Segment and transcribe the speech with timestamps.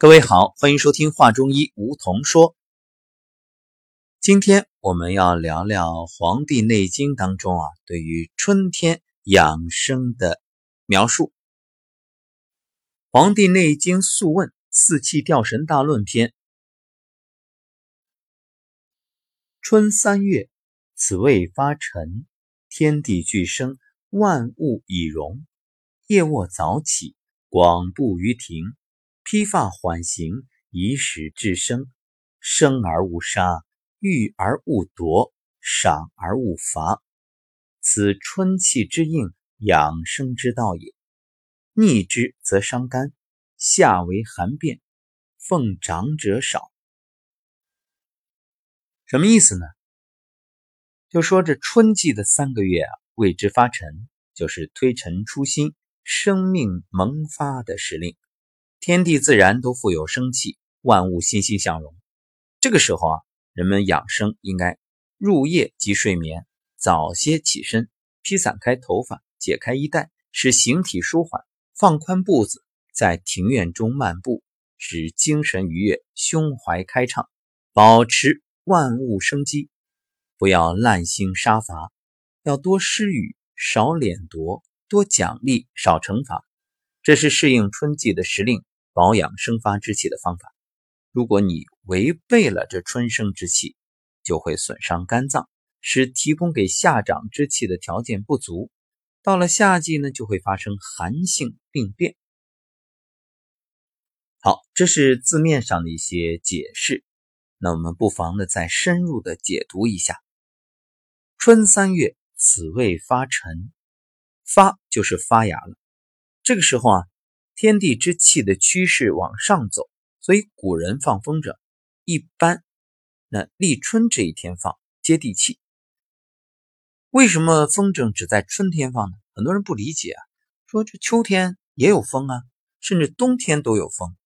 [0.00, 2.54] 各位好，欢迎收听《话中医》，梧桐说。
[4.20, 10.40] 今天我们要聊聊《黄帝内经》当中啊，对于春天养生的
[10.86, 11.24] 描述。
[13.10, 16.28] 《黄帝内经·素问·四气调神大论篇》：
[19.60, 20.48] 春三月，
[20.94, 22.24] 此谓发陈，
[22.68, 23.76] 天地俱生，
[24.10, 25.44] 万物以荣。
[26.06, 27.16] 夜卧早起，
[27.48, 28.76] 广步于庭。
[29.30, 31.92] 披发缓行，以使至生。
[32.40, 33.62] 生而勿杀，
[33.98, 37.02] 育而勿夺，赏而勿罚。
[37.82, 40.94] 此春气之应，养生之道也。
[41.74, 43.12] 逆之则伤肝，
[43.58, 44.80] 夏为寒变，
[45.36, 46.72] 奉长者少。
[49.04, 49.66] 什么意思呢？
[51.10, 58.16] 就说这春季的三个月啊，谓之发陈，就是推陈出新、生命萌发的时令。
[58.88, 61.94] 天地自然都富有生气，万物欣欣向荣。
[62.58, 63.20] 这个时候啊，
[63.52, 64.78] 人们养生应该
[65.18, 66.46] 入夜即睡眠，
[66.78, 67.90] 早些起身，
[68.22, 71.42] 披散开头发，解开衣带，使形体舒缓，
[71.78, 74.42] 放宽步子，在庭院中漫步，
[74.78, 77.28] 使精神愉悦，胸怀开畅，
[77.74, 79.68] 保持万物生机。
[80.38, 81.92] 不要滥心杀伐，
[82.42, 86.42] 要多施予，少敛夺，多奖励，少惩罚。
[87.02, 88.64] 这是适应春季的时令。
[88.98, 90.52] 保养生发之气的方法，
[91.12, 93.76] 如果你违背了这春生之气，
[94.24, 95.48] 就会损伤肝脏，
[95.80, 98.72] 使提供给夏长之气的条件不足。
[99.22, 102.16] 到了夏季呢，就会发生寒性病变。
[104.40, 107.04] 好，这是字面上的一些解释。
[107.58, 110.16] 那我们不妨呢再深入的解读一下。
[111.36, 113.72] 春三月，此谓发陈，
[114.44, 115.78] 发就是发芽了。
[116.42, 117.04] 这个时候啊。
[117.60, 121.56] 天地之气的趋势往上走，所以古人放风筝
[122.04, 122.62] 一般，
[123.26, 125.58] 那立春这一天放接地气。
[127.10, 129.16] 为什么风筝只在春天放呢？
[129.34, 130.22] 很多人不理解啊，
[130.68, 132.42] 说这秋天也有风啊，
[132.78, 134.16] 甚至冬天都有风。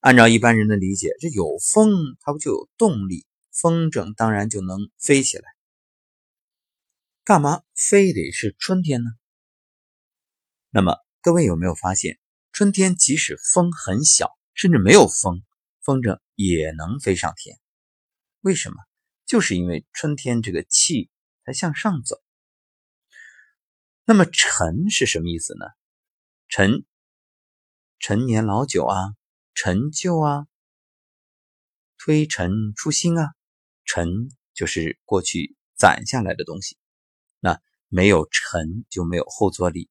[0.00, 5.44] 按照一般人的理解，这有风它不就有动力，风筝当然就能飞起来。
[7.22, 9.10] 干嘛非得是春天呢？
[10.70, 10.96] 那么。
[11.20, 12.16] 各位有没有发现，
[12.52, 15.42] 春天即使风很小，甚至没有风，
[15.82, 17.58] 风筝也能飞上天？
[18.40, 18.76] 为什么？
[19.26, 21.10] 就是因为春天这个气
[21.44, 22.22] 在向上走。
[24.04, 25.66] 那么陈是什么意思呢？
[26.48, 26.84] 陈，
[27.98, 29.14] 陈年老酒啊，
[29.54, 30.46] 陈旧啊，
[31.98, 33.34] 推陈出新啊，
[33.84, 34.08] 陈
[34.54, 36.78] 就是过去攒下来的东西。
[37.40, 39.90] 那没有陈就没有后坐力，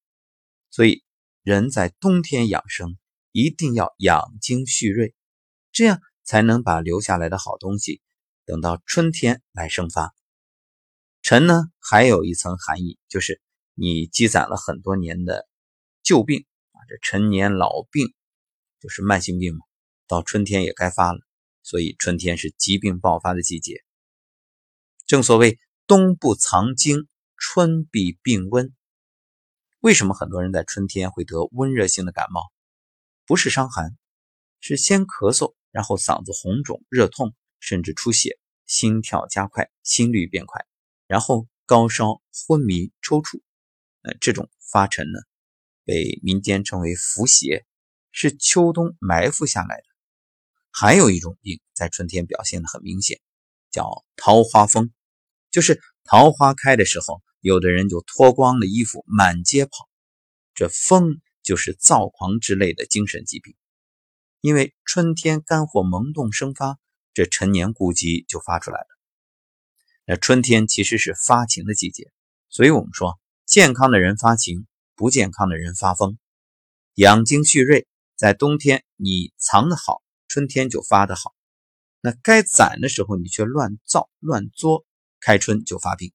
[0.70, 1.04] 所以。
[1.48, 2.98] 人在冬天养生，
[3.32, 5.16] 一定要养精蓄锐，
[5.72, 8.02] 这样才能把留下来的好东西
[8.44, 10.14] 等到春天来生发。
[11.22, 13.42] 陈呢，还有一层含义，就是
[13.76, 15.48] 你积攒了很多年的
[16.04, 18.14] 旧病啊，这陈年老病
[18.82, 19.60] 就是慢性病嘛，
[20.06, 21.20] 到春天也该发了，
[21.64, 23.82] 所以春天是疾病爆发的季节。
[25.06, 27.08] 正所谓冬不藏精，
[27.38, 28.74] 春必病温。
[29.88, 32.52] 为什么很多人在春天会得温热性的感冒？
[33.26, 33.98] 不是伤寒，
[34.60, 40.66] 是先咳嗽，然后嗓子红肿、热痛，甚至出血，心跳加快，心率变快，
[41.08, 43.40] 然后高烧、昏迷、抽搐。
[44.02, 45.20] 呃，这种发沉呢，
[45.86, 47.66] 被民间称为伏邪，
[48.12, 49.84] 是秋冬埋伏下来的。
[50.70, 53.22] 还有一种病在春天表现的很明显，
[53.72, 54.92] 叫桃花风，
[55.50, 57.22] 就是桃花开的时候。
[57.40, 59.90] 有的人就脱光了衣服满街跑，
[60.54, 63.56] 这风就是躁狂之类的精神疾病。
[64.42, 66.78] 因为春天肝火萌动生发，
[67.14, 68.88] 这陈年痼疾就发出来了。
[70.06, 72.12] 那春天其实是发情的季节，
[72.50, 76.18] 所以我们说健康的人发情，不健康的人发疯。
[76.94, 81.34] 养精蓄锐，在冬天你藏得好，春天就发得好。
[82.02, 84.86] 那该攒的时候你却乱造乱作，
[85.20, 86.14] 开春就发病。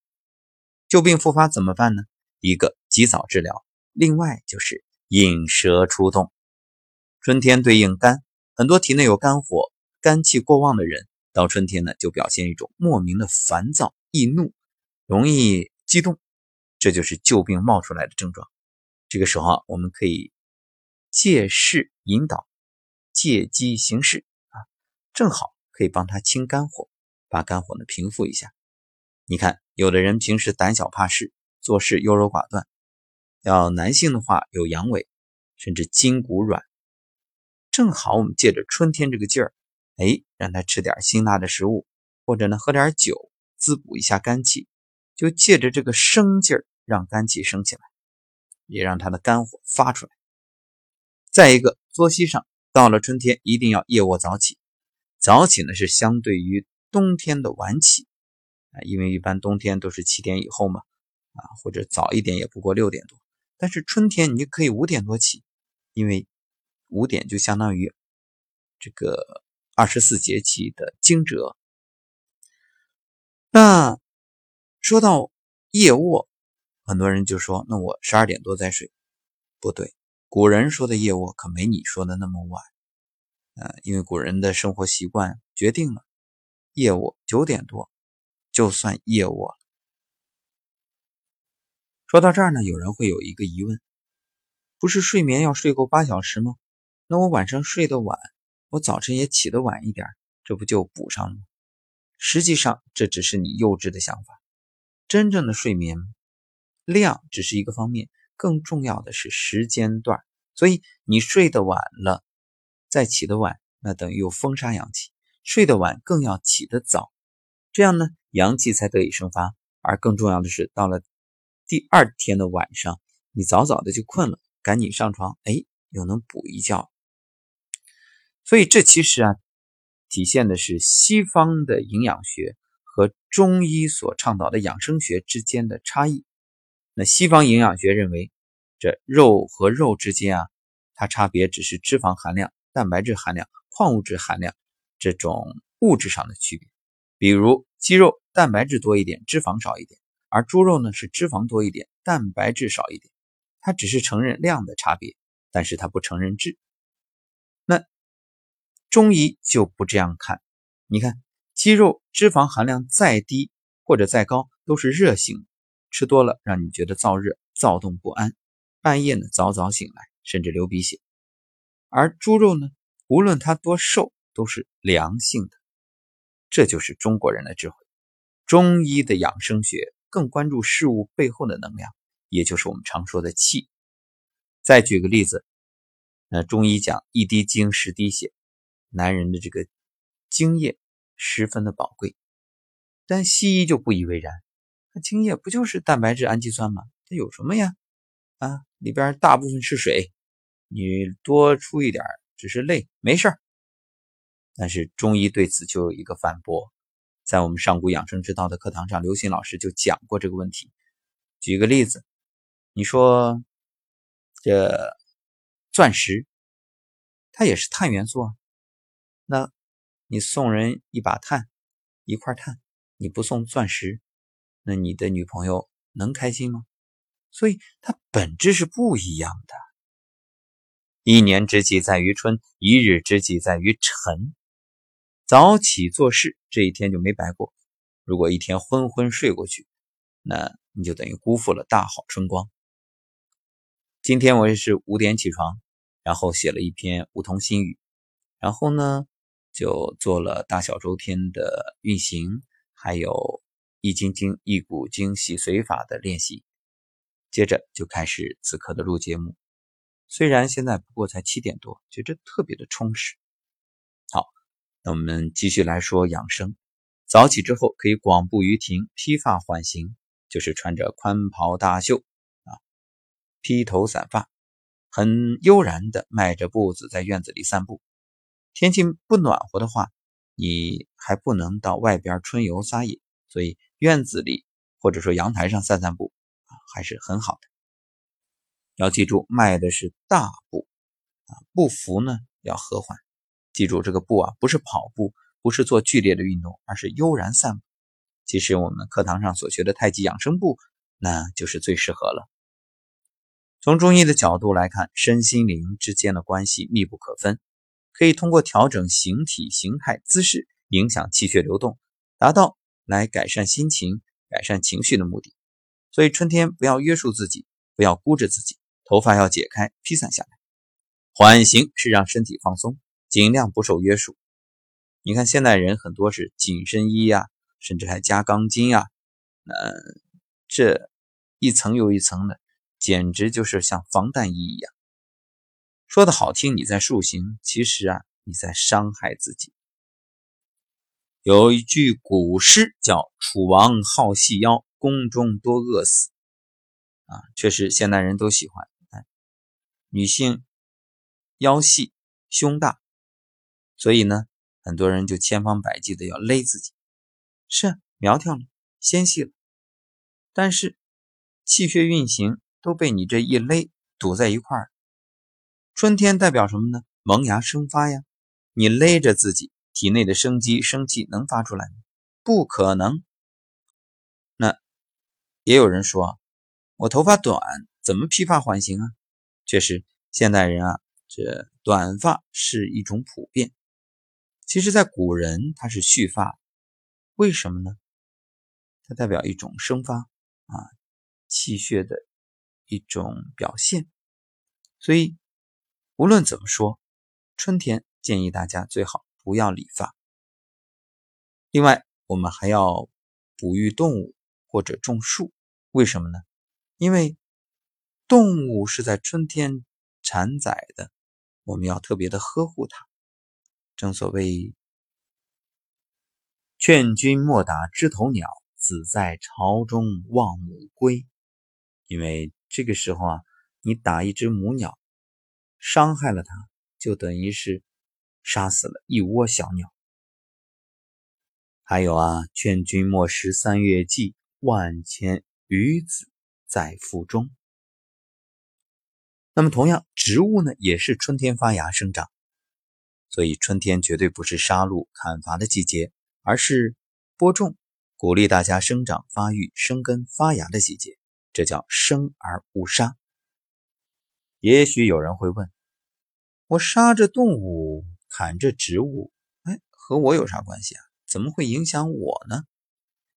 [0.92, 2.02] 旧病复发怎么办呢？
[2.38, 6.30] 一个及早治疗，另外就是引蛇出洞。
[7.22, 8.22] 春天对应肝，
[8.54, 9.72] 很多体内有肝火、
[10.02, 14.52] 肝气过旺的人，到春天呢就表现一种莫名的烦躁、易怒、
[15.06, 16.20] 容易激动，
[16.78, 18.46] 这就是旧病冒出来的症状。
[19.08, 20.30] 这个时候啊，我们可以
[21.10, 22.46] 借势引导，
[23.14, 24.60] 借机行事啊，
[25.14, 26.90] 正好可以帮他清肝火，
[27.30, 28.52] 把肝火呢平复一下。
[29.24, 29.61] 你看。
[29.74, 31.32] 有的人平时胆小怕事，
[31.62, 32.64] 做事优柔寡断；
[33.42, 35.06] 要男性的话，有阳痿，
[35.56, 36.62] 甚至筋骨软。
[37.70, 39.54] 正好我们借着春天这个劲儿，
[39.96, 41.86] 哎，让他吃点辛辣的食物，
[42.26, 44.68] 或者呢喝点酒，滋补一下肝气，
[45.16, 47.80] 就借着这个生劲儿，让肝气升起来，
[48.66, 50.12] 也让他的肝火发出来。
[51.30, 54.58] 再一个，作息上，到了春天一定要夜卧早起。
[55.18, 58.06] 早起呢是相对于冬天的晚起
[58.72, 60.80] 啊，因为一般冬天都是七点以后嘛，
[61.32, 63.18] 啊或者早一点也不过六点多。
[63.56, 65.44] 但是春天你就可以五点多起，
[65.92, 66.26] 因为
[66.88, 67.94] 五点就相当于
[68.78, 69.42] 这个
[69.76, 71.56] 二十四节气的惊蛰。
[73.50, 73.98] 那
[74.80, 75.30] 说到
[75.70, 76.28] 夜卧，
[76.82, 78.90] 很多人就说：“那我十二点多再睡。”
[79.60, 79.94] 不对。
[80.28, 82.64] 古人说的夜卧可没你说的那么晚，
[83.54, 86.06] 呃，因为古人的生活习惯决定了
[86.72, 87.91] 夜卧九点多
[88.52, 89.58] 就算夜卧。
[92.06, 93.80] 说到这儿呢，有人会有一个疑问：
[94.78, 96.54] 不是睡眠要睡够八小时吗？
[97.06, 98.18] 那我晚上睡得晚，
[98.68, 100.06] 我早晨也起得晚一点，
[100.44, 101.40] 这不就补上了吗？
[102.18, 104.40] 实际上，这只是你幼稚的想法。
[105.08, 105.96] 真正的睡眠
[106.84, 108.08] 量只是一个方面。
[108.34, 110.18] 更重要的是时间段，
[110.54, 112.24] 所以你睡得晚了，
[112.88, 115.12] 再起得晚，那等于又封杀阳气。
[115.44, 117.11] 睡得晚更要起得早，
[117.72, 119.54] 这样呢，阳气才得以生发。
[119.80, 121.02] 而更重要的是，到了
[121.66, 123.00] 第二天的晚上，
[123.32, 126.88] 你早早的就困了，赶紧上床，哎，又能补一觉。
[128.44, 129.36] 所以这其实啊，
[130.08, 136.24] 体现的是西方的营养学和中医所倡导的养生学之间的差异。
[136.94, 138.30] 那西方营养学认为，
[138.78, 140.46] 这肉和肉之间啊，
[140.94, 144.54] 它差别只是脂肪含量、蛋白质含量、矿物质含量
[144.98, 146.68] 这种物质上的区别。
[147.22, 153.12] 比如鸡肉蛋白质多一点，脂肪少一点，而猪肉呢是脂肪多一点，蛋白质少一点。
[153.60, 155.14] 它只是承认量的差别，
[155.52, 156.58] 但是它不承认质。
[157.64, 157.84] 那
[158.90, 160.42] 中医就不这样看。
[160.88, 161.22] 你看，
[161.54, 163.52] 鸡肉脂肪含量再低
[163.84, 165.46] 或者再高，都是热性。
[165.92, 168.34] 吃多了让你觉得燥热、躁动不安，
[168.80, 170.98] 半夜呢早早醒来，甚至流鼻血。
[171.88, 172.66] 而猪肉呢，
[173.06, 175.61] 无论它多瘦，都是凉性的。
[176.52, 177.76] 这就是中国人的智慧。
[178.44, 181.90] 中医的养生学更关注事物背后的能量，
[182.28, 183.70] 也就是我们常说的气。
[184.60, 185.46] 再举个例子，
[186.28, 188.34] 那中医讲一滴精十滴血，
[188.90, 189.66] 男人的这个
[190.28, 190.76] 精液
[191.16, 192.14] 十分的宝贵，
[193.06, 194.34] 但西医就不以为然。
[194.92, 196.82] 那精液不就是蛋白质、氨基酸吗？
[197.08, 197.72] 它有什么呀？
[198.36, 200.12] 啊，里边大部分是水，
[200.68, 202.04] 你多出一点
[202.36, 203.40] 只是累，没事儿。
[204.54, 206.72] 但是中医对此就有一个反驳，
[207.24, 210.70] 在我们上古养生之道的课堂上，刘鑫老师就讲过这个问题。
[211.40, 212.04] 举个例子，
[212.72, 213.42] 你说
[214.42, 214.94] 这
[215.72, 216.26] 钻石，
[217.32, 218.30] 它也是碳元素啊。
[219.24, 219.50] 那
[220.06, 221.48] 你送人一把碳，
[222.04, 222.60] 一块碳，
[222.96, 224.00] 你不送钻石？
[224.62, 226.64] 那你的女朋友能开心吗？
[227.30, 229.54] 所以它本质是不一样的。
[231.02, 234.34] 一年之计在于春，一日之计在于晨。
[235.26, 237.52] 早起做事，这一天就没白过。
[238.04, 239.66] 如果一天昏昏睡过去，
[240.22, 242.50] 那你就等于辜负了大好春光。
[244.02, 245.60] 今天我也是五点起床，
[246.02, 247.78] 然后写了一篇梧桐心语，
[248.38, 249.06] 然后呢
[249.52, 252.42] 就做了大小周天的运行，
[252.74, 253.42] 还有。
[253.84, 256.44] 易筋经、易骨经、洗髓法的练习，
[257.32, 259.34] 接着就开始此刻的录节目。
[260.06, 263.16] 虽然现在不过才七点多，觉着特别的充实。
[264.82, 266.56] 那我们继续来说养生。
[267.06, 269.96] 早起之后可以广步于庭，披发缓行，
[270.28, 271.98] 就是穿着宽袍大袖
[272.44, 272.50] 啊，
[273.40, 274.28] 披头散发，
[274.90, 277.80] 很悠然的迈着步子在院子里散步。
[278.54, 279.90] 天气不暖和的话，
[280.34, 283.58] 你还不能到外边春游撒野，所以。
[283.82, 284.46] 院子里
[284.78, 286.12] 或者说阳台上散散步
[286.46, 287.48] 啊，还是很好的。
[288.76, 290.68] 要记住，迈的是大步
[291.26, 292.96] 啊，步幅呢要和缓。
[293.52, 297.62] 记住这个步啊，不是跑步，不是做剧烈的运动，而是悠然散步。
[298.24, 300.58] 其实我们课堂上所学的太极养生步，
[300.98, 302.28] 那就是最适合了。
[303.60, 307.38] 从中医的角度来看，身心灵之间的关系密不可分，
[307.92, 311.78] 可以通过调整形体、形态、姿势，影响气血流动，
[312.18, 312.56] 达到。
[312.84, 315.32] 来改善心情、改善情绪的目的，
[315.92, 320.28] 所以春天不要约束自己，不要箍着自己，头发要解开、披散下来。
[321.14, 322.76] 缓行是让身体放松，
[323.12, 324.16] 尽量不受约束。
[325.02, 327.28] 你看现代人很多是紧身衣呀，
[327.58, 328.86] 甚至还加钢筋呀，
[329.44, 329.74] 呃，
[330.48, 330.88] 这
[331.38, 332.40] 一层又一层的，
[332.78, 334.72] 简直就是像防弹衣一样。
[335.86, 339.52] 说的好听，你在塑形，其实啊，你在伤害自己。
[341.20, 346.08] 有一句古诗叫“楚王好细腰，宫中多饿死”，
[347.04, 348.66] 啊，确实现代人都喜欢。
[349.90, 350.42] 女性
[351.36, 351.92] 腰细
[352.30, 352.80] 胸大，
[353.82, 354.26] 所以呢，
[354.62, 356.70] 很多人就千方百计的要勒自己，
[357.48, 358.40] 是苗条了，
[358.78, 359.32] 纤细了，
[360.32, 360.76] 但是
[361.44, 364.70] 气血运行都被你这一勒堵在一块儿。
[365.74, 366.84] 春天代表什么呢？
[367.02, 368.04] 萌芽生发呀！
[368.52, 371.74] 你勒着自己，体内的生机生气能发出来吗？
[372.22, 373.02] 不可能。
[374.36, 374.60] 那
[375.42, 376.20] 也有人说，
[376.76, 377.40] 我头发短，
[377.82, 378.86] 怎么披发还行啊？
[379.44, 383.50] 确实，现代人啊，这短发是一种普遍。
[384.52, 386.38] 其实，在古人，它是蓄发，
[387.14, 387.78] 为什么呢？
[388.86, 390.68] 它代表一种生发啊，
[391.26, 391.96] 气血的
[392.66, 393.88] 一种表现，
[394.78, 395.16] 所以。
[395.96, 396.78] 无论怎么说，
[397.38, 399.96] 春天建议大家最好不要理发。
[401.50, 402.90] 另外，我们还要
[403.38, 404.14] 哺育动物
[404.46, 405.32] 或者种树，
[405.70, 406.18] 为什么呢？
[406.76, 407.16] 因为
[408.06, 409.64] 动物是在春天
[410.02, 410.90] 产崽的，
[411.44, 412.86] 我们要特别的呵护它。
[413.76, 414.54] 正所谓
[416.58, 421.06] “劝君莫打枝头鸟，子在巢中望母归”，
[421.86, 423.20] 因为这个时候啊，
[423.62, 424.78] 你打一只母鸟。
[425.58, 426.34] 伤害了它，
[426.78, 427.62] 就等于是
[428.24, 429.72] 杀死了一窝小鸟。
[431.62, 436.10] 还有啊，劝君莫食三月季，万千鱼子
[436.46, 437.30] 在腹中。
[439.34, 442.10] 那么，同样，植物呢，也是春天发芽生长，
[443.12, 445.92] 所以春天绝对不是杀戮砍伐的季节，
[446.22, 446.74] 而是
[447.18, 447.56] 播种，
[447.98, 450.98] 鼓励大家生长发育、生根发芽的季节。
[451.34, 452.96] 这叫生而勿杀。
[454.40, 455.50] 也许有人会问：
[456.46, 460.82] 我杀着动物，砍着植物，哎，和我有啥关系啊？
[461.06, 462.44] 怎么会影响我呢？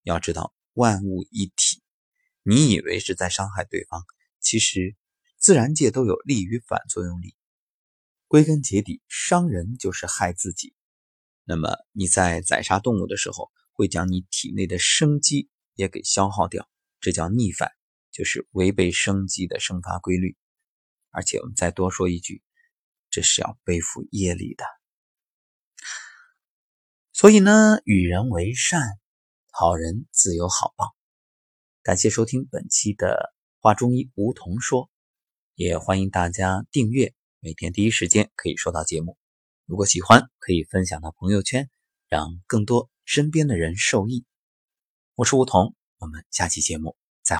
[0.03, 1.81] 要知道，万物一体，
[2.43, 4.03] 你以为是在伤害对方，
[4.41, 4.95] 其实
[5.37, 7.33] 自然界都有利与反作用力。
[8.27, 10.73] 归根结底，伤人就是害自己。
[11.43, 16.67] 那么你在宰杀动物的时候，会将你体内的生机也给消耗掉，
[16.99, 17.71] 这叫逆反，
[18.11, 20.35] 就是违背生机的生发规律。
[21.11, 22.41] 而且我们再多说一句，
[23.09, 24.65] 这是要背负业力的。
[27.13, 28.81] 所以呢，与人为善，
[29.51, 30.95] 好人自有好报。
[31.83, 34.89] 感谢收听本期的华中医梧桐说，
[35.53, 37.13] 也欢迎大家订阅，
[37.45, 39.19] 每天第一时间可以收到节目。
[39.67, 41.69] 如果喜欢，可以分享到朋友圈，
[42.09, 44.25] 让更多身边的人受益。
[45.13, 46.97] 我是梧桐，我们下期节目